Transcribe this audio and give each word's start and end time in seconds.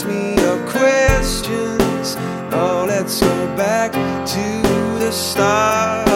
ask 0.00 0.08
me 0.08 0.34
your 0.40 0.58
questions. 0.66 2.16
Oh, 2.52 2.84
let's 2.88 3.20
go 3.20 3.56
back 3.56 3.92
to 3.92 4.98
the 4.98 5.10
start. 5.12 6.09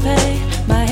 pay 0.00 0.40
my 0.66 0.91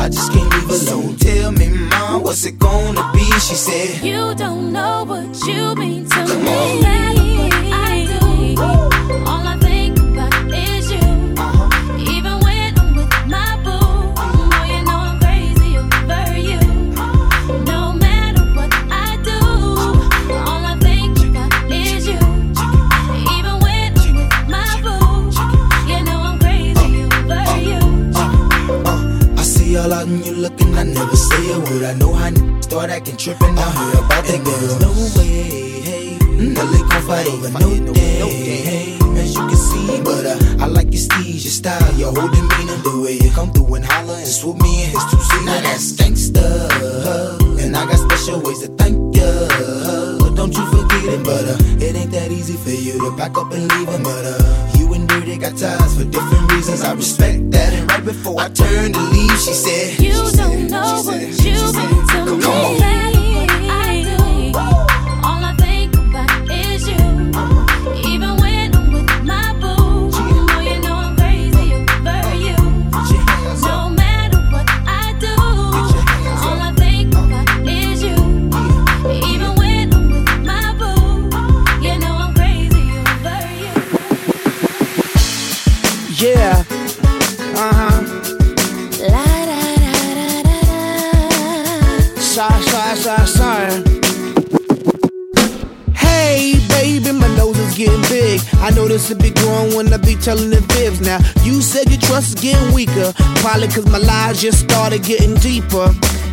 I 0.00 0.08
just 0.08 0.32
can't 0.32 0.50
leave 0.54 0.88
alone. 0.88 1.16
Tell 1.16 1.52
me, 1.52 1.68
mom, 1.90 2.22
what's 2.22 2.44
it 2.44 2.58
gonna 2.58 3.10
be? 3.12 3.24
She 3.40 3.54
said, 3.54 4.04
You 4.04 4.34
don't 4.34 4.72
know 4.72 5.04
what 5.04 5.46
you 5.46 5.74
mean 5.74 6.04
to 6.04 6.14
Come 6.14 6.44
me. 6.44 6.50
On. 6.50 6.84
I 7.72 8.06
do. 8.54 8.62
All 9.26 9.47
start 33.18 33.36
acting 33.36 33.56
trippin'. 33.56 33.58
I 33.58 33.70
heard 33.70 33.94
about 34.04 34.24
that 34.24 34.44
girl. 34.44 34.78
No 34.78 34.90
way, 35.18 35.80
hey, 35.80 36.18
no 36.38 36.66
they 36.66 36.78
gon' 36.78 37.02
fight 37.02 37.26
over 37.26 37.50
no 37.50 37.92
day, 37.92 38.60
hey, 38.62 38.98
as 39.20 39.34
you 39.34 39.46
can 39.46 39.56
see. 39.56 40.00
But 40.02 40.26
uh, 40.26 40.64
I 40.64 40.66
like 40.66 40.86
your 40.92 41.02
steez, 41.02 41.44
your 41.44 41.52
style, 41.52 41.94
your 41.94 42.12
whole 42.12 42.28
demeanor, 42.28 42.76
the 42.82 43.00
way 43.04 43.12
you 43.14 43.30
come 43.30 43.52
through 43.52 43.74
and 43.74 43.84
holler 43.84 44.14
and 44.14 44.26
swoop 44.26 44.60
me 44.60 44.84
in 44.84 44.90
his 44.90 45.04
two 45.10 45.20
seat. 45.20 45.44
Now 45.44 45.60
that's 45.60 45.92
gangsta, 45.92 47.60
and 47.60 47.76
I 47.76 47.86
got 47.86 47.98
special 47.98 48.40
ways 48.40 48.60
to 48.60 48.68
thank 48.76 49.16
ya. 49.16 49.28
Don't 50.34 50.54
you 50.54 50.64
forget 50.70 51.04
it, 51.04 51.24
but 51.24 51.44
uh, 51.44 51.84
it 51.84 51.96
ain't 51.96 52.12
that 52.12 52.30
easy 52.30 52.56
for 52.56 52.70
you 52.70 52.98
to 52.98 53.16
back 53.16 53.36
up 53.36 53.52
and 53.52 53.68
leave 53.72 53.88
him. 53.88 54.02
But 54.02 54.24
uh, 54.24 54.67
Dirty 55.18 55.36
got 55.36 55.56
ties 55.56 55.98
for 55.98 56.04
different 56.04 56.52
reasons. 56.52 56.82
I 56.82 56.92
respect 56.92 57.50
that. 57.50 57.72
And 57.72 57.90
right 57.90 58.04
before 58.04 58.40
I 58.40 58.48
turned 58.50 58.94
to 58.94 59.00
leave, 59.00 59.32
she 59.32 59.52
said, 59.52 59.98
You 60.00 60.12
don't 60.12 60.70
know 60.70 61.02
what 61.02 61.20
you've 61.20 61.74
been 61.74 62.06
to 62.06 62.40
come 62.40 62.78
me. 62.78 63.17
Yeah. 86.20 86.64
Uh 87.54 87.72
huh. 87.78 88.02
La 89.06 89.24
da 89.46 89.54
da 89.78 89.92
da 90.18 90.42
da 90.42 90.58
da. 91.22 92.20
Sorry, 92.20 92.62
sorry, 92.64 92.96
sorry, 92.96 93.26
sorry. 93.28 93.82
Hey, 95.94 96.58
baby, 96.70 97.12
my 97.12 97.28
nose 97.36 97.56
is 97.58 97.76
getting 97.76 98.02
big. 98.10 98.40
I 98.56 98.70
know 98.70 98.88
this 98.88 99.08
will 99.08 99.18
be 99.18 99.30
growing 99.30 99.76
when 99.76 99.92
I 99.92 99.96
be 99.98 100.16
telling 100.16 100.50
the 100.50 100.60
fibs. 100.74 101.00
Now, 101.00 101.20
you 101.44 101.62
said 101.62 101.88
your 101.88 102.00
trust 102.00 102.34
is 102.34 102.42
getting 102.42 102.74
weaker. 102.74 103.12
Probably 103.36 103.68
cause 103.68 103.86
my 103.86 103.98
lies 103.98 104.42
just 104.42 104.58
started 104.58 105.04
getting 105.04 105.36
deeper. 105.36 105.94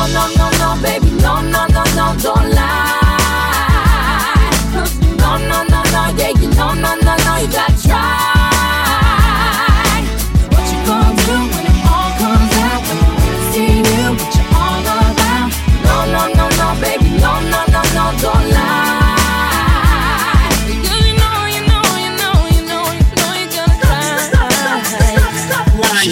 No, 0.00 0.06
no, 0.06 0.28
no, 0.34 0.50
no, 0.58 0.82
baby, 0.82 1.10
no, 1.20 1.42
no, 1.42 1.66
no, 1.66 1.84
no, 1.94 2.14
don't 2.22 2.50
lie. 2.54 2.96
No, 5.18 5.36
no, 5.36 5.62
no, 5.64 5.82
no, 5.92 6.08
yeah, 6.16 6.32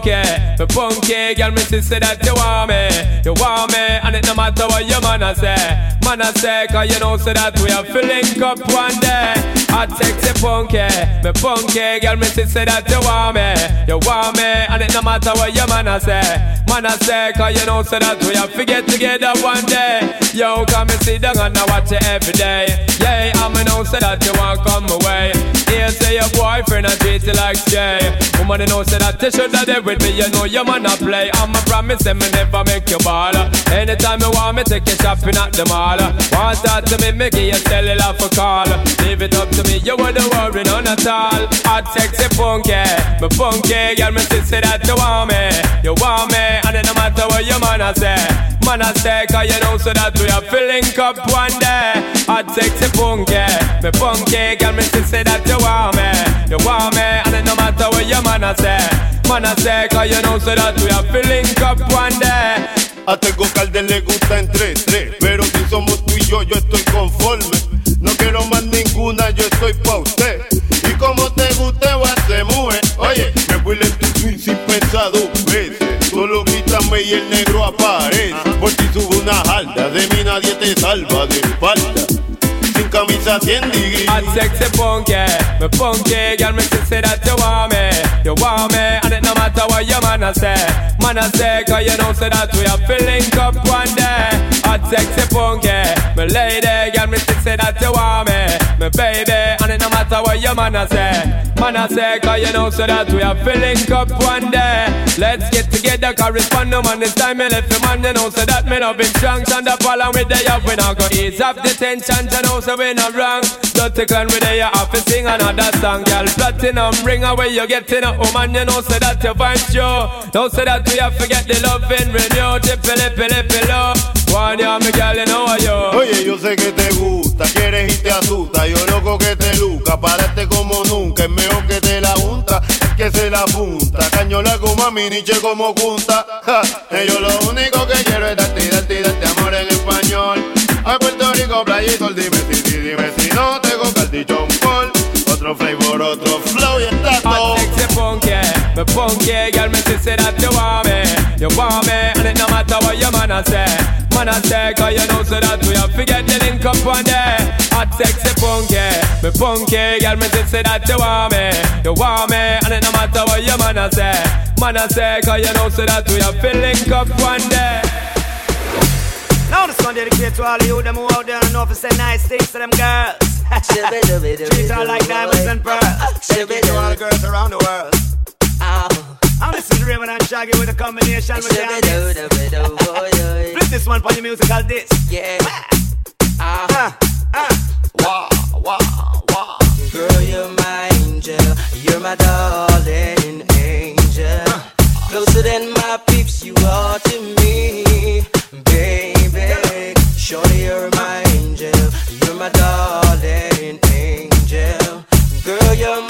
Punky, 0.00 0.56
me 0.56 0.66
punky 0.66 1.34
girl, 1.34 1.50
me 1.52 1.62
say 1.62 1.98
that 1.98 2.24
you 2.24 2.34
want 2.34 2.70
me, 2.70 3.22
you 3.24 3.34
want 3.34 3.72
me, 3.72 3.78
and 3.78 4.16
it 4.16 4.26
no 4.26 4.34
matter 4.34 4.66
what 4.66 4.86
your 4.86 5.00
man 5.00 5.22
a 5.22 5.34
say, 5.34 5.99
man 6.16 6.22
a 6.22 6.38
say, 6.38 6.66
cause 6.70 6.90
you 6.92 6.98
know 6.98 7.16
say 7.16 7.32
that 7.32 7.54
we 7.62 7.70
are 7.70 7.84
filling 7.84 8.42
up 8.42 8.58
one 8.74 8.98
day. 8.98 9.34
Hot 9.70 9.86
sexy 9.94 10.34
punky, 10.42 10.82
me 11.22 11.30
punky 11.38 12.02
girl, 12.02 12.16
me 12.18 12.26
say 12.26 12.66
that 12.66 12.82
you 12.90 12.98
want 13.06 13.38
me, 13.38 13.54
you 13.86 13.98
want 14.02 14.34
me, 14.34 14.42
and 14.42 14.82
it 14.82 14.90
no 14.92 15.02
matter 15.02 15.30
what 15.38 15.54
your 15.54 15.68
man 15.68 15.86
a 15.86 16.00
say, 16.00 16.18
man 16.66 16.86
a 16.86 16.98
say, 17.06 17.30
cause 17.38 17.54
you 17.54 17.64
know 17.66 17.82
say 17.82 18.00
that 18.02 18.18
we 18.26 18.34
are 18.34 18.50
forget 18.50 18.82
together 18.88 19.30
one 19.38 19.62
day. 19.70 20.18
Yo, 20.34 20.66
come 20.66 20.90
and 20.90 21.00
sit 21.02 21.22
down 21.22 21.38
and 21.38 21.54
I 21.56 21.62
watch 21.70 21.92
it 21.94 22.02
every 22.02 22.34
day. 22.34 22.66
Yeah, 22.98 23.30
I'm 23.38 23.54
a 23.54 23.62
know 23.62 23.84
say 23.86 24.02
that 24.02 24.18
you 24.26 24.34
want 24.34 24.66
come 24.66 24.90
away. 24.90 25.30
Here 25.70 25.90
say 25.94 26.18
your 26.18 26.30
boyfriend 26.34 26.90
a 26.90 26.94
treat 26.98 27.22
you 27.22 27.34
like 27.38 27.62
Jay. 27.70 28.02
Woman, 28.38 28.66
you 28.66 28.66
know 28.66 28.82
say 28.82 28.98
that 28.98 29.22
you 29.22 29.30
should 29.30 29.54
have 29.54 29.66
there 29.66 29.82
with 29.82 30.02
me. 30.02 30.10
You 30.18 30.26
know 30.34 30.44
your 30.50 30.66
man 30.66 30.86
a 30.86 30.94
play. 30.98 31.30
I'm 31.38 31.54
a 31.54 31.62
promise 31.70 32.02
and 32.06 32.18
me 32.18 32.26
never 32.34 32.66
make 32.66 32.90
you 32.90 32.98
ball. 33.06 33.34
Anytime 33.70 34.18
you 34.18 34.30
want 34.34 34.58
me, 34.58 34.62
take 34.66 34.86
you 34.90 34.98
shopping 34.98 35.38
at 35.38 35.54
the 35.54 35.66
mall. 35.70 35.99
Want 36.32 36.62
that 36.64 36.86
to 36.88 36.96
me, 37.02 37.12
make 37.12 37.36
you 37.36 37.54
cellular 37.68 38.12
for 38.16 38.30
call. 38.32 38.66
Leave 39.04 39.22
it 39.22 39.34
up 39.36 39.50
to 39.50 39.62
me, 39.68 39.78
you 39.84 39.96
wouldn't 39.96 40.28
worry 40.32 40.62
none 40.64 40.88
at 40.88 41.06
all. 41.06 41.46
Hot 41.68 41.86
sexy 41.92 42.28
funky, 42.34 42.80
me 43.20 43.28
funky 43.36 43.94
girl, 43.98 44.12
me 44.12 44.22
say 44.46 44.60
that 44.60 44.80
you 44.86 44.96
want 44.96 45.30
me, 45.30 45.42
you 45.84 45.94
want 45.98 46.32
me, 46.32 46.42
and 46.64 46.76
it 46.76 46.86
no 46.86 46.94
matter 46.94 47.26
what 47.28 47.44
your 47.44 47.60
man 47.60 47.84
a 47.84 47.94
say. 47.94 48.16
Man 48.64 48.82
a 48.82 48.90
say, 48.98 49.26
cause 49.30 49.48
you 49.48 49.58
know 49.60 49.76
so 49.76 49.92
that 49.92 50.16
we 50.16 50.28
are 50.32 50.44
filling 50.48 50.86
up 50.96 51.18
one 51.30 51.54
day. 51.60 52.00
Hot 52.30 52.48
sexy 52.50 52.88
funky, 52.96 53.44
me 53.84 53.90
funky 53.98 54.56
girl, 54.56 54.72
me 54.72 54.82
say 55.04 55.22
that 55.22 55.44
you 55.44 55.58
want 55.60 55.96
me, 55.98 56.08
you 56.48 56.58
want 56.64 56.94
me, 56.94 57.04
and 57.04 57.34
it 57.36 57.44
no 57.44 57.54
matter 57.56 57.88
what 57.92 58.06
your 58.06 58.22
man 58.22 58.44
a 58.44 58.56
say. 58.56 58.80
Man 59.28 59.44
a 59.44 59.54
say, 59.60 59.86
cause 59.90 60.10
you 60.10 60.20
know 60.22 60.38
so 60.38 60.54
that 60.54 60.74
we 60.80 60.90
are 60.90 61.06
filling 61.12 61.46
up 61.62 61.78
one 61.92 62.16
day. 62.18 62.90
A 63.06 63.16
Tego 63.16 63.44
Calderón 63.54 63.88
le 63.88 64.00
gusta 64.02 64.20
pero 64.52 64.74
si 64.74 65.10
somos 65.70 66.04
tú 66.04 66.14
y 66.16 66.24
yo, 66.26 66.42
yo 66.42 66.56
estoy 66.56 66.82
conforme. 66.92 67.44
No 68.00 68.10
quiero 68.16 68.44
más 68.46 68.64
ninguna, 68.64 69.30
yo 69.30 69.44
estoy 69.44 69.72
pa' 69.74 69.98
usted. 69.98 70.42
Y 70.88 70.92
como 70.94 71.30
te 71.32 71.46
guste, 71.54 71.86
va 71.94 72.14
se 72.26 72.42
mueve. 72.44 72.80
Oye, 72.98 73.32
me 73.48 73.56
huele 73.58 73.86
tu 73.90 74.20
swing 74.20 74.38
sin 74.38 74.56
pensar 74.66 75.12
dos 75.12 75.44
veces. 75.44 75.78
Solo 76.10 76.44
quítame 76.44 77.02
y 77.02 77.12
el 77.12 77.30
negro 77.30 77.64
aparece. 77.64 78.34
Por 78.58 78.70
si 78.70 78.88
subo 78.92 79.16
una 79.20 79.34
jalda, 79.44 79.88
de 79.90 80.08
mí 80.08 80.24
nadie 80.24 80.54
te 80.56 80.78
salva 80.78 81.26
de 81.26 81.36
espalda. 81.36 82.06
Sin 82.74 82.88
camisa, 82.88 83.38
100 83.40 83.70
degrees. 83.70 84.08
Hot 84.08 84.24
sexy 84.34 84.64
funky, 84.76 85.12
me 85.12 86.36
girl, 86.36 86.52
me 86.52 86.62
say 86.88 87.00
that 87.00 87.24
you 87.24 87.36
want 87.36 87.72
me, 87.72 87.90
you 88.24 88.34
want 88.42 88.72
me, 88.72 88.78
and 88.78 89.12
it 89.12 89.22
no 89.22 89.34
matter 89.34 89.62
what 89.68 89.86
your 89.86 90.00
man 90.02 90.34
say, 90.34 90.66
man 91.00 91.20
say, 91.32 91.62
cause 91.68 91.84
you 91.86 91.96
know 91.98 92.12
say 92.12 92.28
that 92.28 92.50
we 92.54 92.66
are 92.66 92.78
filling 92.88 93.38
up 93.38 93.54
one 93.68 93.94
day. 93.94 94.49
Hot 94.70 94.86
sexy 94.86 95.26
punky, 95.34 95.82
my 96.14 96.30
lady, 96.30 96.94
girl, 96.94 97.10
me 97.10 97.18
say 97.42 97.58
that 97.58 97.74
you 97.82 97.90
want 97.90 98.30
me, 98.30 98.38
my 98.78 98.86
baby, 98.94 99.34
and 99.34 99.66
it 99.66 99.82
no 99.82 99.90
matter 99.90 100.22
what 100.22 100.38
your 100.38 100.54
man 100.54 100.78
a 100.78 100.86
say, 100.86 101.26
man 101.58 101.74
a 101.74 101.90
say, 101.90 102.22
cause 102.22 102.38
you 102.38 102.54
know 102.54 102.70
so 102.70 102.86
that 102.86 103.10
we 103.10 103.18
are 103.18 103.34
filling 103.42 103.82
up 103.90 104.06
one 104.22 104.46
day. 104.54 104.86
Let's 105.18 105.50
get 105.50 105.74
together, 105.74 106.14
correspond, 106.14 106.70
no 106.70 106.86
man, 106.86 107.02
this 107.02 107.18
time 107.18 107.42
me 107.42 107.50
left 107.50 107.66
the 107.66 107.82
man, 107.82 107.98
you 107.98 108.14
know 108.14 108.30
so 108.30 108.46
that 108.46 108.70
me 108.70 108.78
no 108.78 108.94
been 108.94 109.10
strong, 109.18 109.42
stand 109.42 109.66
up 109.66 109.82
along 109.82 110.14
with 110.14 110.30
the 110.30 110.38
up, 110.46 110.62
we 110.62 110.78
not 110.78 110.94
go 110.94 111.10
ease 111.18 111.42
up 111.42 111.58
the 111.58 111.74
tension, 111.74 112.30
you 112.30 112.42
know 112.46 112.62
so 112.62 112.78
we 112.78 112.94
not 112.94 113.10
wrong. 113.18 113.42
Dirty 113.74 114.06
clan 114.06 114.30
with 114.30 114.38
the 114.38 114.54
have 114.54 114.86
to 114.94 115.02
sing 115.02 115.26
another 115.26 115.74
song, 115.82 116.06
girl, 116.06 116.30
platinum, 116.38 116.94
bring 117.02 117.26
away 117.26 117.50
you 117.50 117.66
getting 117.66 118.06
a 118.06 118.14
woman, 118.14 118.54
you 118.54 118.62
know 118.70 118.78
so 118.86 119.02
that 119.02 119.18
you 119.18 119.34
find 119.34 119.58
sure. 119.74 120.06
Don't 120.30 120.54
say 120.54 120.62
that 120.62 120.86
we 120.86 121.02
have 121.02 121.18
to 121.18 121.26
get 121.26 121.42
the 121.50 121.58
loving 121.66 122.14
renew, 122.14 122.62
tippy 122.62 122.94
lippy 122.94 123.26
lippy 123.34 123.66
low. 123.66 123.98
One 124.32 124.58
yeah, 124.58 124.78
me 124.78 124.92
girl, 124.92 125.14
you 125.16 125.24
know 125.26 125.56
yo. 125.56 125.90
Oye, 125.98 126.24
yo 126.24 126.38
sé 126.38 126.54
que 126.56 126.72
te 126.72 126.88
gusta, 126.94 127.44
quieres 127.46 127.92
y 127.92 127.98
te 127.98 128.10
asusta. 128.10 128.66
Yo 128.66 128.76
loco 128.86 129.18
que 129.18 129.34
te 129.34 129.56
luca, 129.56 130.00
parate 130.00 130.46
como 130.46 130.84
nunca. 130.84 131.24
Es 131.24 131.30
mejor 131.30 131.66
que 131.66 131.80
te 131.80 132.00
la 132.00 132.12
junta, 132.14 132.62
que 132.96 133.10
se 133.10 133.28
la 133.30 133.44
punta. 133.46 134.08
Caño 134.10 134.42
la 134.42 134.58
como 134.58 134.84
a 134.84 134.90
mi 134.90 135.10
niche 135.10 135.40
como 135.40 135.74
junta. 135.74 136.26
Ja, 136.44 136.62
yo 137.04 137.20
lo 137.20 137.38
único 137.50 137.86
que 137.86 138.04
quiero 138.04 138.28
es 138.28 138.36
darte, 138.36 138.68
darte, 138.68 139.02
darte 139.02 139.26
amor 139.26 139.54
en 139.54 139.68
español. 139.68 140.44
A 140.84 140.98
Puerto 140.98 141.32
Rico, 141.34 141.64
playa 141.64 141.92
y 141.92 141.96
sol, 141.96 142.14
dime 142.14 142.36
si, 142.50 142.54
si, 142.54 142.76
dime 142.78 143.10
si 143.16 143.28
no 143.30 143.60
tengo 143.60 143.92
caldichón 143.92 144.46
por. 144.62 144.92
Otro 145.32 145.56
flavor, 145.56 146.02
otro 146.02 146.40
flow 146.40 146.80
y 146.80 146.84
está 146.84 147.20
todo. 147.22 147.56
Me 148.76 148.84
punky, 148.84 149.50
girl, 149.52 149.68
me 149.68 149.78
say 150.00 150.16
that 150.16 150.40
you 150.40 150.48
want 150.56 150.86
me, 150.86 151.02
you 151.36 151.48
want 151.54 151.84
me, 151.86 151.92
and 151.92 152.26
it 152.26 152.38
no 152.38 152.46
matter 152.48 152.76
what 152.80 152.96
your 152.96 153.12
man 153.12 153.30
a 153.30 153.44
say, 153.44 153.66
man 154.24 154.28
a 154.28 154.46
say, 154.46 154.74
cause 154.76 154.92
you 154.92 155.06
know 155.08 155.22
so 155.22 155.40
that 155.40 155.60
we 155.64 155.72
have 155.80 155.94
to 155.96 156.04
get 156.04 156.26
the 156.28 156.36
link 156.44 156.64
up 156.64 156.76
one 156.84 157.04
day. 157.04 157.40
Hot 157.72 157.88
sexy 157.96 158.32
punky, 158.36 158.76
me 159.24 159.30
punky, 159.32 159.96
girl, 160.04 160.16
me 160.20 160.28
still 160.28 160.44
say 160.44 160.62
that 160.62 160.84
you 160.84 161.00
want 161.00 161.32
me, 161.32 161.48
you 161.80 161.94
want 161.96 162.28
me, 162.28 162.36
and 162.36 162.68
it 162.68 162.84
no 162.84 162.92
matter 162.92 163.24
what 163.24 163.40
your 163.40 163.56
man 163.56 163.80
a 163.80 163.88
say, 163.88 164.12
man 164.60 164.76
a 164.76 164.84
say, 164.92 165.20
cause 165.24 165.40
you 165.40 165.52
know 165.56 165.72
so 165.72 165.88
that 165.88 166.04
we 166.12 166.20
have 166.20 166.36
to 166.36 166.50
link 166.52 166.88
up 166.92 167.08
one 167.24 167.40
day. 167.48 167.80
Now 169.48 169.64
this 169.66 169.80
one 169.80 169.96
dedicated 169.96 170.36
to 170.36 170.44
all 170.44 170.60
of 170.60 170.66
you 170.68 170.82
them 170.82 170.96
who 171.00 171.08
out 171.16 171.24
there 171.24 171.40
and 171.40 171.52
know 171.52 171.64
if 171.64 171.72
say 171.72 171.90
nice 171.96 172.28
things 172.28 172.52
to 172.52 172.60
them 172.60 172.70
girls. 172.76 173.16
Treat 173.72 174.70
her 174.70 174.84
like 174.84 175.06
diamonds 175.08 175.48
and 175.48 175.64
pearls. 175.64 176.28
Dedicated 176.28 176.64
to 176.68 176.76
all 176.76 176.90
the 176.90 176.96
girls 176.96 177.24
around 177.24 177.50
the 177.50 177.58
world. 177.58 178.09
This 179.48 179.70
is 179.70 179.78
Rayvon 179.80 180.08
and 180.08 180.22
Shaggy 180.24 180.52
with 180.58 180.68
a 180.68 180.74
combination 180.74 181.36
with 181.36 181.48
the 181.48 181.56
Flip 183.52 183.68
this 183.70 183.86
one 183.86 184.02
for 184.02 184.12
your 184.12 184.22
musical 184.22 184.62
disc. 184.62 184.92
Yeah. 185.10 185.38
Uh, 186.38 186.92
uh. 187.34 187.56
Wow, 188.00 188.28
wow, 188.54 188.78
wow. 189.30 189.58
Girl, 189.92 190.20
you're 190.22 190.48
my 190.58 190.88
angel. 191.04 191.38
You're 191.74 192.00
my 192.00 192.14
darling 192.16 193.42
angel. 193.56 194.44
Closer 195.08 195.42
than 195.42 195.72
my 195.72 195.98
peeps, 196.06 196.44
you 196.44 196.54
are 196.66 196.98
to 196.98 197.20
me, 197.40 198.26
baby. 198.64 199.94
Surely 200.16 200.64
you're 200.64 200.90
my 200.90 201.22
angel. 201.34 201.72
You're 202.22 202.36
my 202.36 202.50
darling 202.50 203.78
angel. 203.90 205.04
Girl, 205.44 205.74
you're 205.74 206.09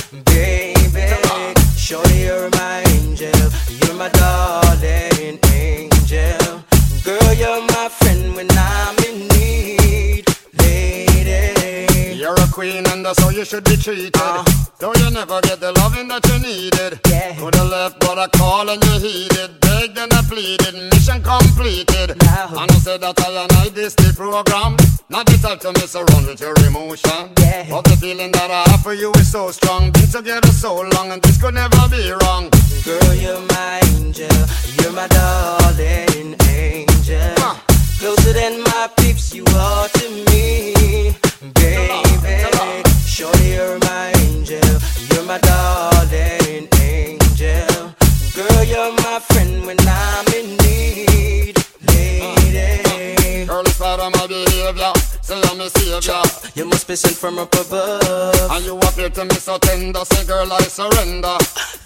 baby. 0.11 0.81
You're 2.31 2.49
my 2.51 2.83
angel. 2.87 3.31
You're 3.69 3.95
my 3.95 4.09
darling 4.09 5.39
angel. 5.51 6.63
Girl, 7.03 7.33
you're 7.33 7.61
my 7.67 7.89
friend 7.89 8.35
when 8.35 8.47
I'm 8.51 8.97
in 9.05 9.30
queen 12.51 12.85
and 12.87 13.05
that's 13.05 13.19
how 13.21 13.29
you 13.29 13.45
should 13.45 13.63
be 13.63 13.77
treated. 13.77 14.11
Ah. 14.17 14.43
Though 14.79 14.93
you 14.95 15.09
never 15.11 15.39
get 15.41 15.59
the 15.59 15.71
loving 15.73 16.07
that 16.09 16.25
you 16.27 16.39
needed. 16.39 16.99
Yeah. 17.07 17.35
Could've 17.35 17.69
left, 17.69 17.99
but 17.99 18.19
I 18.19 18.27
called 18.27 18.69
and 18.69 18.83
you 18.83 18.99
heeded. 18.99 19.59
Begged 19.61 19.97
and 19.97 20.13
I 20.13 20.21
pleaded, 20.23 20.75
mission 20.91 21.23
completed. 21.23 22.11
And 22.11 22.71
I 22.71 22.77
said 22.83 23.01
that 23.01 23.19
I 23.19 23.43
and 23.43 23.51
I 23.53 23.69
this 23.69 23.95
the 23.95 24.13
program. 24.13 24.75
Not 25.09 25.25
the 25.27 25.37
type 25.37 25.59
to 25.61 25.71
mess 25.73 25.95
around 25.95 26.25
with 26.27 26.41
your 26.41 26.55
emotion. 26.67 27.31
Yeah. 27.39 27.67
But 27.69 27.85
the 27.85 27.97
feeling 27.97 28.31
that 28.31 28.51
I 28.51 28.69
have 28.71 28.81
for 28.81 28.93
you 28.93 29.11
is 29.15 29.31
so 29.31 29.51
strong. 29.51 29.91
Been 29.91 30.07
together 30.07 30.51
so 30.51 30.81
long 30.95 31.11
and 31.11 31.21
this 31.21 31.39
could 31.41 31.53
never 31.53 31.87
be 31.89 32.11
wrong. 32.23 32.49
Girl, 32.83 33.13
you're 33.15 33.39
my 33.55 33.79
angel. 33.95 34.29
You're 34.81 34.91
my 34.91 35.07
darling 35.07 36.35
angel. 36.49 37.35
Closer 38.01 38.33
than 38.33 38.63
my 38.63 38.89
peeps, 38.97 39.33
you 39.33 39.45
are 39.55 39.87
to 39.87 40.09
me, 40.25 41.13
be 56.91 56.95
sent 56.97 57.15
from 57.15 57.39
up 57.39 57.53
above. 57.55 58.51
And 58.51 58.65
you 58.65 58.77
appear 58.77 59.09
to 59.09 59.23
me 59.23 59.35
so 59.35 59.57
tender. 59.59 60.03
Say, 60.03 60.25
girl, 60.25 60.51
I 60.51 60.59
surrender. 60.63 61.37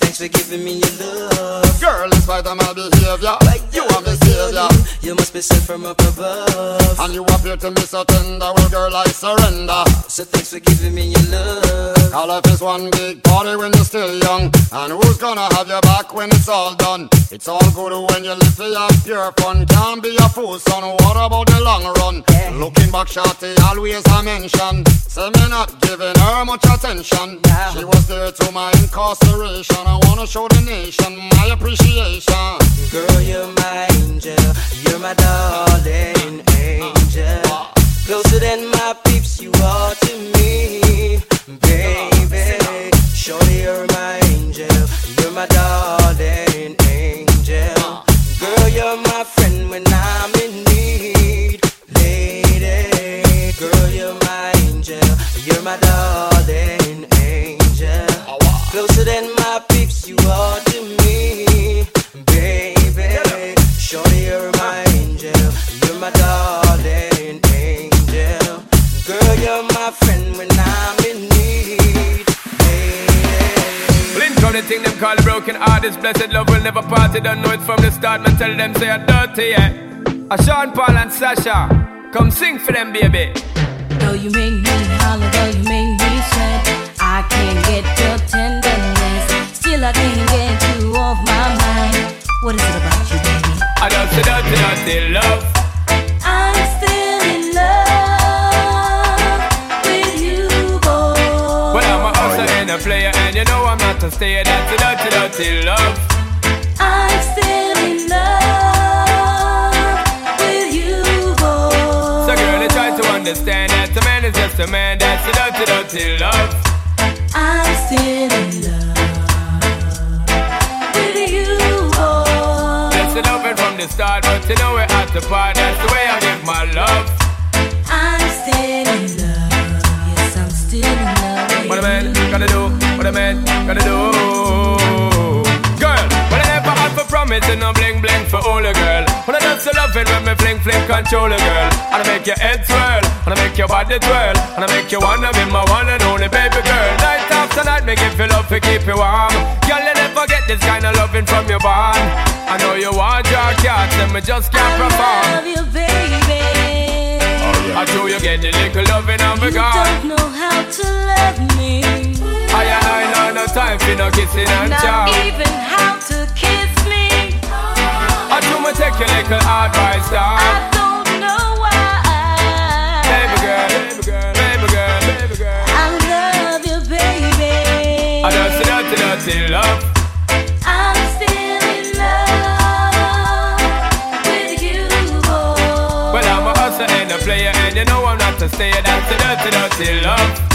Thanks 0.01 0.17
for 0.17 0.27
giving 0.27 0.63
me 0.63 0.81
your 0.81 0.89
love. 0.97 1.79
Girl, 1.79 2.11
in 2.11 2.21
spite 2.21 2.47
of 2.47 2.57
my 2.57 2.73
behavior, 2.73 3.37
you 3.71 3.83
are 3.83 4.01
my 4.01 4.15
savior. 4.25 4.67
You 5.01 5.13
must 5.13 5.31
be 5.31 5.41
sent 5.41 5.61
from 5.61 5.85
up 5.85 6.01
above. 6.01 6.74
And 6.97 7.13
you 7.13 7.23
appear 7.25 7.57
to 7.57 7.71
me 7.71 7.81
so 7.81 8.03
tender. 8.03 8.51
Well, 8.55 8.69
girl, 8.69 8.95
I 8.95 9.05
surrender. 9.07 9.83
So 10.07 10.23
thanks 10.23 10.51
for 10.51 10.59
giving 10.59 10.95
me 10.95 11.09
your 11.09 11.23
love. 11.29 12.13
All 12.13 12.27
life 12.27 12.47
is 12.47 12.61
one 12.61 12.89
big 12.91 13.21
party 13.23 13.55
when 13.55 13.73
you're 13.73 13.83
still 13.83 14.15
young. 14.23 14.51
And 14.71 14.93
who's 14.93 15.17
gonna 15.17 15.53
have 15.55 15.67
your 15.67 15.81
back 15.81 16.13
when 16.13 16.29
it's 16.29 16.47
all 16.47 16.73
done? 16.75 17.09
It's 17.31 17.47
all 17.47 17.59
good 17.71 17.93
when 18.11 18.23
you 18.23 18.33
live 18.33 18.53
for 18.55 18.63
your 18.67 18.87
pure 19.03 19.31
fun. 19.37 19.65
Can't 19.65 20.01
be 20.01 20.15
a 20.17 20.29
fool, 20.29 20.57
son. 20.59 20.83
What 20.83 21.17
about 21.17 21.47
the 21.47 21.59
long 21.61 21.83
run? 21.99 22.23
Looking 22.59 22.91
back, 22.91 23.09
shorty, 23.09 23.53
always 23.67 24.05
a 24.07 24.23
mention. 24.23 24.85
Say 24.85 25.29
me 25.29 25.49
not 25.49 25.79
giving 25.81 26.15
her 26.15 26.45
much 26.45 26.63
attention. 26.65 27.39
She 27.73 27.83
was 27.83 28.07
there 28.07 28.31
to 28.31 28.51
my 28.51 28.71
incarceration. 28.81 29.83
I 29.85 29.99
wanna 30.03 30.25
show 30.25 30.47
the 30.47 30.61
nation 30.61 31.17
my 31.17 31.47
appreciation. 31.51 32.57
Girl, 32.91 33.21
you're 33.21 33.51
my 33.59 33.87
angel. 33.91 34.35
You're 34.83 34.99
my 34.99 35.13
darling 35.13 36.41
angel. 36.55 36.84
Closer 38.05 38.39
than 38.39 38.69
my 38.69 38.95
peeps, 39.03 39.41
you 39.41 39.51
are 39.63 39.95
to 39.95 40.17
me, 40.37 41.19
baby. 41.59 42.91
Surely 43.15 43.63
you're 43.63 43.87
my 43.87 44.19
angel. 44.25 44.67
You're 45.17 45.31
my 45.31 45.47
darling 45.47 46.75
angel. 46.87 48.03
Girl, 48.39 48.69
you're 48.69 48.97
my 48.97 49.23
friend 49.23 49.69
when 49.71 49.83
I'm 49.87 50.31
in 50.35 50.63
need, 50.65 51.61
lady. 51.95 53.53
Girl, 53.57 53.89
you're 53.89 54.13
my 54.21 54.51
angel. 54.67 55.01
You're 55.43 55.63
my 55.63 55.77
darling 55.77 57.07
angel. 57.19 58.05
Closer 58.69 59.03
than 59.03 59.33
my 59.37 59.63
peeps, 59.69 60.07
you 60.07 60.17
are 60.29 60.59
call 75.45 75.53
broken 75.53 75.61
heart. 75.61 76.01
blessed 76.01 76.33
love 76.33 76.49
will 76.49 76.61
never 76.61 76.81
part. 76.81 77.13
They 77.13 77.19
don't 77.19 77.41
know 77.41 77.51
it 77.51 77.61
from 77.61 77.77
the 77.77 77.91
start. 77.91 78.21
Man, 78.21 78.37
tell 78.37 78.55
them 78.55 78.73
say 78.75 78.89
I'm 78.89 79.05
dirty, 79.05 79.49
yeah. 79.49 79.71
A 80.31 80.43
Sean 80.43 80.71
Paul 80.71 80.97
and 80.97 81.11
Sasha, 81.11 82.09
come 82.11 82.31
sing 82.31 82.57
for 82.59 82.71
them, 82.71 82.91
baby. 82.93 83.31
Though 83.99 84.13
you 84.13 84.31
make 84.31 84.53
me 84.53 84.85
holler, 85.01 85.29
though 85.29 85.49
you 85.57 85.63
make 85.63 85.99
me 86.01 86.21
sweat, 86.31 86.67
I 86.99 87.23
can't 87.29 87.65
get 87.65 87.85
your 87.99 88.17
tenderness. 88.27 89.57
Still, 89.57 89.85
I 89.85 89.91
can't 89.91 90.29
get 90.29 90.81
you 90.81 90.95
off 90.95 91.17
my 91.25 91.55
mind. 91.61 91.95
What 92.41 92.55
is 92.55 92.61
it 92.61 92.75
about 92.81 93.11
you, 93.11 93.19
dirty, 93.89 94.21
dirty, 94.25 94.55
dirty 94.61 94.97
love. 95.13 95.41
I'm 96.25 96.57
still 96.77 97.21
in 97.33 97.43
love 97.53 99.21
with 99.85 100.15
you, 100.21 100.47
boy. 100.81 101.73
Well, 101.73 101.87
I'm 101.93 102.05
a 102.05 102.11
hustler 102.17 102.49
and 102.61 102.69
a 102.71 102.77
player, 102.77 103.11
and 103.13 103.35
you 103.35 103.43
know 103.45 103.65
I'm 103.65 103.77
not 103.77 103.99
to 104.01 104.09
stay. 104.11 104.54
A 114.59 114.67
man 114.67 114.67
is 114.67 114.67
just 114.67 114.69
a 114.69 114.71
man. 114.71 114.97
That's 114.99 115.27
a 115.27 115.31
dirty, 115.33 115.65
dirty 115.65 116.17
love. 116.17 116.55
I'm 117.33 117.75
still 117.87 118.31
in 118.31 118.63
love 118.63 118.95
with 120.95 121.31
you, 121.31 121.57
boy. 121.91 122.89
That's 122.91 123.13
the 123.13 123.21
loving 123.23 123.57
from 123.57 123.77
the 123.77 123.87
start, 123.89 124.23
but 124.23 124.47
you 124.49 124.55
know 124.55 124.73
we're 124.73 124.81
at 124.81 125.11
the 125.13 125.21
part. 125.27 125.55
That's 125.55 125.77
the 125.81 125.87
way 125.93 126.07
I 126.07 126.19
give 126.19 126.43
my 126.45 126.63
love. 126.73 127.09
I'm 127.89 128.29
still 128.29 128.87
in 128.87 129.17
love. 129.19 129.51
Yes, 130.15 130.37
I'm 130.37 130.49
still 130.49 130.85
in 130.85 131.03
love. 131.03 131.69
What 131.69 131.79
a 131.79 131.81
man 131.81 132.13
gotta 132.31 132.47
do, 132.47 132.69
what 132.97 133.05
a 133.07 133.11
man 133.11 133.43
gotta 133.67 133.81
do. 133.81 134.11
Girl, 135.79 136.05
when 136.31 136.39
I 136.39 136.47
never 136.47 136.71
had 136.71 136.91
for 136.95 137.05
promise 137.09 137.47
and 137.49 137.59
no 137.59 137.73
bling 137.73 138.01
bling 138.01 138.25
for 138.27 138.37
all 138.37 138.65
a 138.65 138.73
girl. 138.73 139.14
When 139.25 139.33
I 139.35 139.39
just 139.41 139.65
love 139.73 139.95
it 139.97 140.05
when 140.05 140.21
me 140.25 140.33
fling 140.37 140.59
fling 140.61 140.85
control 140.85 141.25
a 141.33 141.37
girl. 141.37 141.69
And 141.93 141.99
I 142.01 142.05
make 142.05 142.27
your 142.29 142.37
head 142.37 142.61
swirl, 142.65 143.01
and 143.25 143.33
I 143.33 143.35
make 143.41 143.57
your 143.57 143.67
body 143.67 143.97
twirl, 143.97 144.37
and 144.53 144.61
I 144.63 144.67
make 144.69 144.91
you 144.91 144.99
wanna 145.01 145.33
be 145.33 145.43
my 145.49 145.65
one 145.65 145.89
and 145.89 146.01
only 146.03 146.29
baby 146.29 146.61
girl. 146.61 146.89
Night 147.01 147.25
after 147.33 147.63
night, 147.65 147.85
make 147.85 147.97
it 148.01 148.13
feel 148.13 148.29
love 148.29 148.47
to 148.49 148.59
keep 148.61 148.85
you 148.85 148.93
warm. 148.95 149.33
Girl, 149.65 149.81
you 149.81 149.93
never 149.97 150.27
get 150.29 150.45
this 150.45 150.61
kind 150.61 150.85
of 150.85 150.93
loving 150.95 151.25
from 151.25 151.49
your 151.49 151.57
bond. 151.59 151.97
I 152.45 152.57
know 152.61 152.75
you 152.77 152.93
want 152.93 153.25
your 153.33 153.49
cat, 153.65 153.89
and 153.97 154.13
me 154.13 154.21
just 154.21 154.51
can't 154.53 154.77
perform. 154.77 155.25
love 155.33 155.47
you, 155.49 155.63
baby. 155.73 156.45
I 157.73 157.83
know 157.97 158.05
you 158.05 158.19
get 158.21 158.45
a 158.45 158.51
little 158.53 158.85
loving 158.93 159.19
and 159.19 159.41
You 159.41 159.47
be 159.49 159.53
gone. 159.57 159.73
don't 159.73 160.05
know 160.13 160.27
how 160.37 160.61
to 160.69 160.85
love 161.09 161.39
me. 161.57 161.81
I 162.53 162.61
and 162.61 162.85
I 162.85 163.01
know 163.33 163.41
no 163.41 163.45
time 163.49 163.79
for 163.79 163.95
no 163.97 164.07
kissing 164.11 164.47
and 164.47 164.69
Not 164.69 164.79
chow. 164.85 165.09
even 165.25 165.49
how 165.49 165.97
to 166.13 166.29
kiss. 166.37 166.84
I 168.35 168.41
do 168.41 168.59
me 168.59 168.67
take 168.75 168.91
your 168.99 169.07
little 169.07 169.39
advice, 169.39 170.11
dog. 170.11 170.43
I 170.43 170.67
don't 170.75 171.07
know 171.23 171.55
why. 171.55 171.71
Baby 173.07 173.37
girl, 173.47 173.63
baby 173.71 174.03
girl, 174.03 174.27
baby 174.35 174.67
girl, 174.75 174.99
baby 175.07 175.35
girl. 175.39 175.63
I 175.71 175.87
love 176.03 176.59
you, 176.67 176.83
baby. 176.83 177.55
I 178.19 178.29
dirty, 178.35 178.59
dirty, 178.67 178.95
dirty 178.99 179.47
love. 179.47 179.79
I'm 180.67 180.99
still 181.15 181.63
in 181.79 181.95
love 181.95 183.55
with 184.27 184.59
you, 184.59 184.83
boy. 185.23 186.11
Well, 186.11 186.27
I'm 186.27 186.43
a 186.43 186.51
hustler 186.59 186.91
and 186.91 187.07
a 187.15 187.17
player, 187.23 187.55
and 187.55 187.71
you 187.77 187.85
know 187.85 188.03
I'm 188.03 188.17
not 188.17 188.37
to 188.39 188.49
stay. 188.49 188.71
That's 188.83 189.11
a 189.15 189.17
dirty, 189.23 189.49
dirty 189.55 190.03
love. 190.03 190.54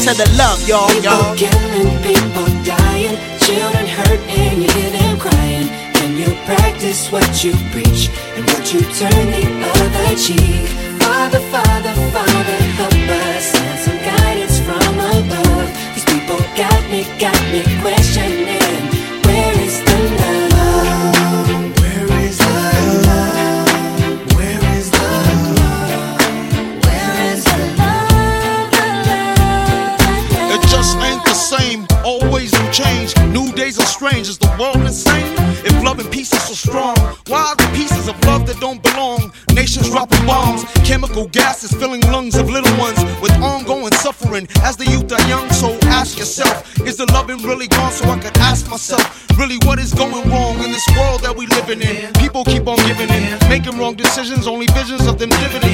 To 0.00 0.14
the 0.16 0.28
love, 0.38 0.66
y'all, 0.66 0.88
y'all. 1.04 1.36
People 1.36 1.52
killing, 1.52 1.92
people 2.00 2.48
dying, 2.64 3.16
children 3.44 3.86
hurt, 3.86 4.20
and 4.32 4.62
you 4.62 4.68
hear 4.72 4.90
them 4.96 5.18
crying. 5.18 5.68
Can 5.92 6.16
you 6.16 6.32
practice 6.48 7.12
what 7.12 7.44
you 7.44 7.52
preach 7.70 8.08
and 8.34 8.48
would 8.48 8.66
you 8.72 8.80
turn 8.96 9.26
the 9.28 9.44
other 9.76 10.16
cheek? 10.16 10.68
Father, 11.04 11.40
Father, 11.52 11.92
Father, 12.16 12.56
help 12.80 12.96
us 13.28 13.54
and 13.54 13.78
some 13.84 13.98
guidance 13.98 14.58
from 14.60 14.80
above. 14.80 15.68
These 15.94 16.06
people 16.08 16.40
got 16.56 16.80
me, 16.90 17.04
got 17.18 17.40
me 17.52 17.60
questioning. 17.82 18.29
Them 55.20 55.28
dividends. 55.28 55.69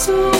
Push-up 0.00 0.39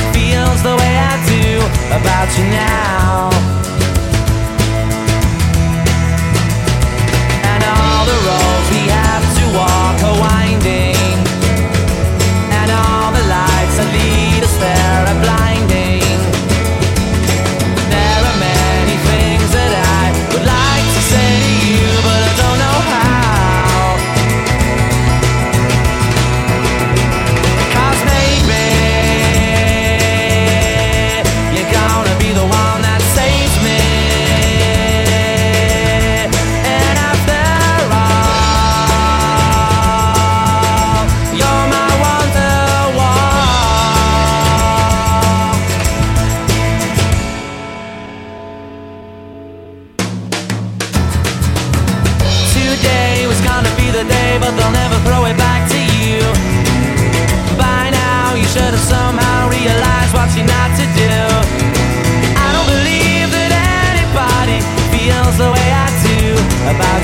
about 1.91 2.37
you 2.37 2.43
now. 2.45 3.60
about 66.75 67.00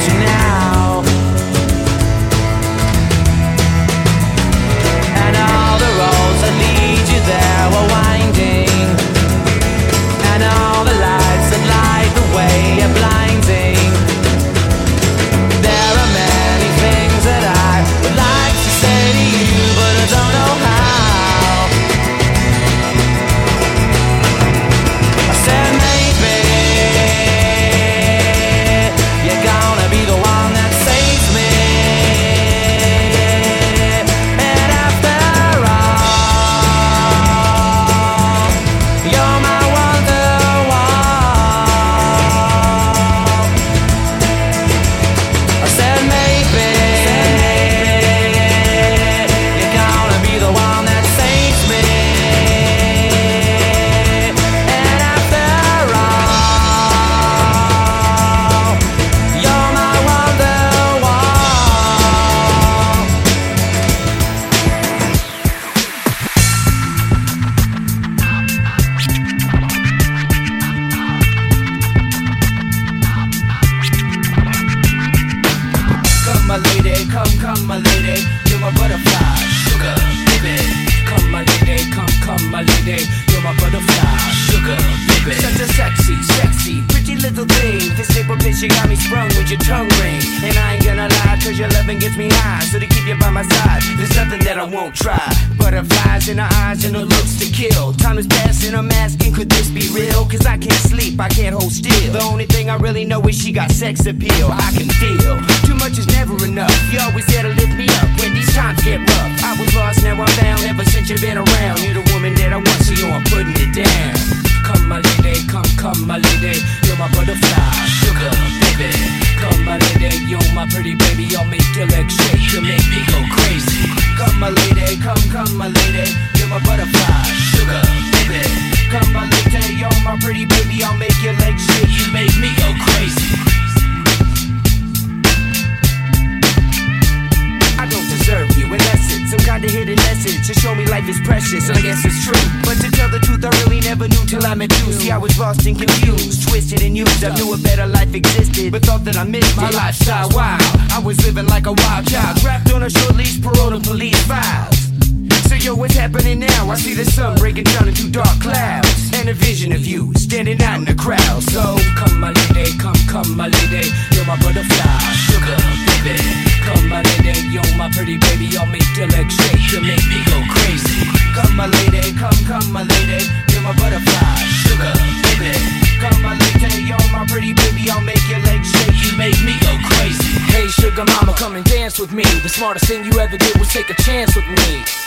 that 149.08 149.16
I 149.16 149.24
missed 149.24 149.56
my 149.56 149.70
lifestyle. 149.72 150.28
Wow, 150.36 150.60
I 150.92 151.00
was 151.00 151.16
living 151.24 151.48
like 151.48 151.66
a 151.66 151.72
wild 151.72 152.08
child, 152.08 152.44
wrapped 152.44 152.74
on 152.74 152.84
a 152.84 152.90
short 152.90 153.16
leash, 153.16 153.40
parole 153.42 153.72
to 153.72 153.80
police 153.80 154.20
files. 154.28 154.76
So 155.48 155.56
yo, 155.56 155.76
what's 155.76 155.96
happening 155.96 156.40
now? 156.40 156.70
I 156.70 156.76
see 156.76 156.94
the 156.94 157.06
sun 157.06 157.40
breaking 157.40 157.64
down 157.72 157.88
into 157.88 158.12
dark 158.12 158.36
clouds 158.42 159.12
And 159.14 159.30
a 159.30 159.34
vision 159.34 159.72
of 159.72 159.86
you 159.86 160.14
standing 160.16 160.62
out 160.62 160.80
in 160.80 160.84
the 160.84 160.94
crowd 160.94 161.42
So 161.56 161.80
come 161.96 162.20
my 162.20 162.36
lady, 162.36 162.76
come, 162.78 163.00
come 163.08 163.32
my 163.38 163.48
lady 163.48 163.88
You're 164.12 164.28
my 164.28 164.36
butterfly, 164.44 165.00
sugar 165.24 165.56
baby 165.88 166.20
Come 166.68 166.90
my 166.92 167.00
lady, 167.00 167.40
you're 167.48 167.72
my 167.80 167.88
pretty 167.96 168.18
baby 168.18 168.58
I'll 168.60 168.68
make 168.68 168.92
your 169.00 169.08
legs 169.08 169.34
shake, 169.40 169.72
you 169.72 169.80
make 169.80 170.04
me 170.12 170.20
go 170.28 170.38
crazy 170.52 171.08
Come 171.32 171.56
my 171.56 171.68
lady, 171.68 172.12
come, 172.20 172.36
come 172.44 172.68
my 172.74 172.84
lady 172.84 173.24
You're 173.48 173.64
my 173.64 173.72
butterfly, 173.80 174.36
sugar 174.68 174.92
baby 175.40 175.87
Come, 176.00 176.22
my 176.22 176.38
lady, 176.38 176.84
you're 176.84 176.98
my 177.12 177.26
pretty 177.28 177.54
baby. 177.54 177.90
I'll 177.90 178.02
make 178.02 178.22
your 178.30 178.40
legs 178.40 178.70
shake, 178.70 178.98
you 179.02 179.18
make 179.18 179.38
me 179.44 179.58
go 179.62 179.74
crazy. 179.90 180.38
Hey, 180.54 180.68
sugar 180.68 181.06
mama, 181.06 181.34
come 181.34 181.56
and 181.56 181.66
dance 181.66 182.00
with 182.00 182.14
me. 182.14 182.24
The 182.44 182.50
smartest 182.50 182.86
thing 182.86 183.04
you 183.04 183.20
ever 183.20 183.38
did 183.38 183.58
was 183.58 183.70
take 183.70 183.90
a 183.90 183.96
chance 184.04 184.36
with 184.36 184.46
me. 184.46 185.07